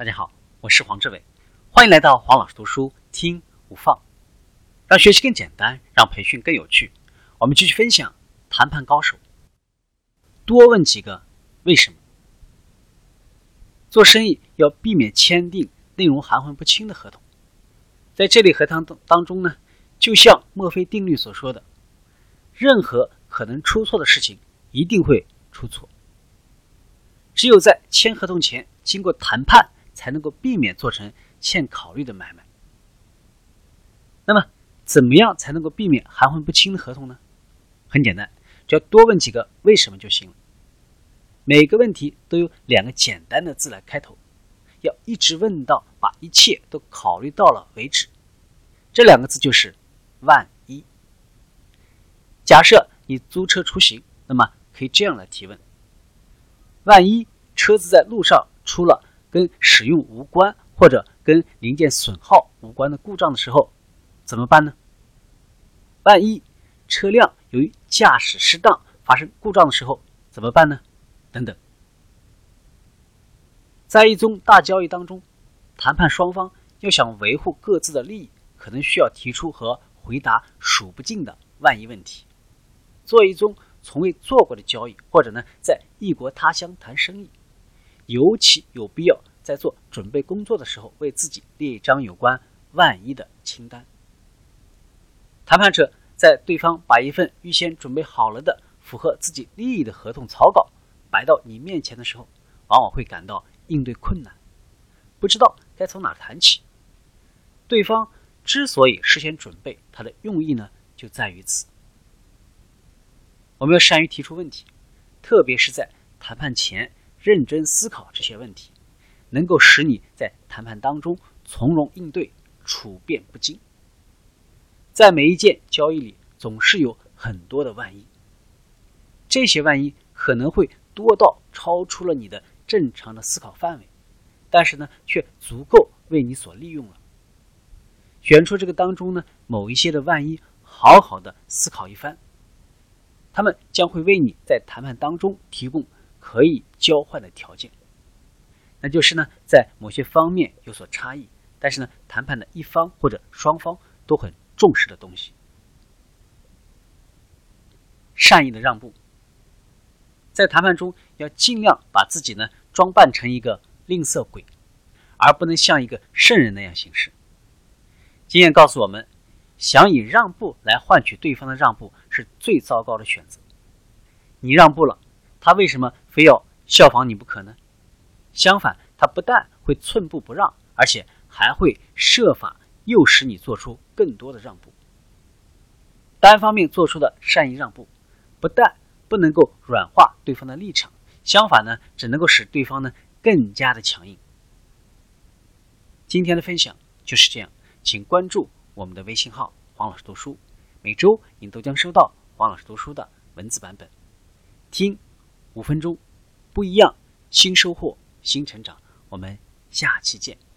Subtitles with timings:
[0.00, 0.32] 大家好，
[0.62, 1.22] 我是黄志伟，
[1.70, 4.00] 欢迎来到黄老师读书听无放，
[4.86, 6.90] 让学习更简单，让培训更有趣。
[7.36, 8.14] 我们继续分享
[8.48, 9.18] 谈判高手，
[10.46, 11.22] 多问几个
[11.64, 11.98] 为什么。
[13.90, 17.20] 做生意要避免签订内容含混不清的合同，
[18.14, 19.56] 在这类合同当当中呢，
[19.98, 21.62] 就像墨菲定律所说的，
[22.54, 24.38] 任何可能出错的事情
[24.70, 25.86] 一定会出错。
[27.34, 29.68] 只有在签合同前经过谈判。
[30.00, 32.42] 才能够避免做成欠考虑的买卖。
[34.24, 34.46] 那么，
[34.86, 37.18] 怎么样才能够避免含混不清的合同呢？
[37.86, 38.30] 很简单，
[38.66, 40.34] 只要多问几个为什么就行了。
[41.44, 44.16] 每个问题都有两个简单的字来开头，
[44.80, 48.08] 要一直问到把一切都考虑到了为止。
[48.94, 49.74] 这两个字就是
[50.24, 50.82] “万一”。
[52.42, 55.58] 假设你租车出行，那么可以这样来提问：
[56.84, 59.04] 万一车子在路上出了？
[59.30, 63.72] 跟使用无关或者跟零件损耗无关的故障的时候，
[64.24, 64.74] 怎么办呢？
[66.02, 66.42] 万一
[66.88, 70.80] 车辆由于驾驶失当发生故障的时候，怎么办呢？
[71.30, 71.56] 等等。
[73.86, 75.20] 在一宗大交易当中，
[75.76, 82.24] 谈判双方要想维护各自的利益，可能需要提出和回答数不尽的万一问题。
[83.04, 87.30] 做一宗从未做过的交易，或者呢，在异国他乡谈生意。
[88.06, 92.40] 尤其有必要在做准备工作的时候，为自己列一张有关
[92.72, 93.84] 万一的清单。
[95.44, 100.70] 谈判者在对方把一份预先准备好了的、符合自己利益的合同草稿
[101.10, 102.28] 摆到你面前的时候，
[102.68, 104.34] 往往会感到应对困难，
[105.18, 106.60] 不知道该从哪谈起。
[107.66, 108.10] 对方
[108.44, 111.66] 之所以事先准备，他的用意呢，就在于此。
[113.58, 114.64] 我们要善于提出问题，
[115.20, 115.88] 特别是在
[116.18, 116.92] 谈判前。
[117.22, 118.70] 认真思考这些问题，
[119.30, 122.32] 能够使你在谈判当中从容应对，
[122.64, 123.58] 处变不惊。
[124.92, 128.06] 在每一件交易里，总是有很多的万一，
[129.28, 133.88] 这些万一可能会多到超出了你的正常的思考范围，
[134.50, 136.94] 但是呢，却足够为你所利用了。
[138.20, 142.18] 选出这个当中呢某一些的万一，好好的思考一番，
[143.32, 145.86] 他们将会为你在谈判当中提供。
[146.22, 147.70] 可以交换的条件，
[148.80, 155.32] 那就是呢，在某些方面有所差异，但是呢，谈判的一方或者双方都很重视的东西。
[158.14, 158.92] 善意的让步，
[160.32, 164.44] 在谈判中要尽量把自己呢装扮成一个吝啬鬼，
[165.16, 167.12] 而不能像一个圣人那样行事。
[168.26, 169.06] 经验告诉我们，
[169.58, 173.40] 想以让步来换取对方的让步是最糟糕的选择。
[174.40, 174.98] 你让步了。
[175.42, 177.56] 他为什么非要效仿你不可呢？
[178.32, 184.72] 相反，他不但会寸步不让，而且还会设法诱使你做出更多的让步。
[186.20, 187.88] 单方面做出的善意让步，
[188.40, 188.76] 不但
[189.08, 190.92] 不能够软化对方的立场，
[191.24, 192.92] 相反呢，只能够使对方呢
[193.22, 194.16] 更加的强硬。
[196.06, 197.50] 今天的分享就是这样，
[197.82, 200.36] 请关注我们的微信号“黄老师读书”，
[200.82, 203.88] 每周您都将收到黄老师读书的文字版本，
[204.70, 204.98] 听。
[205.54, 205.98] 五分钟，
[206.52, 206.94] 不一样，
[207.28, 208.76] 新收获，新成长。
[209.08, 209.38] 我们
[209.70, 210.49] 下期见。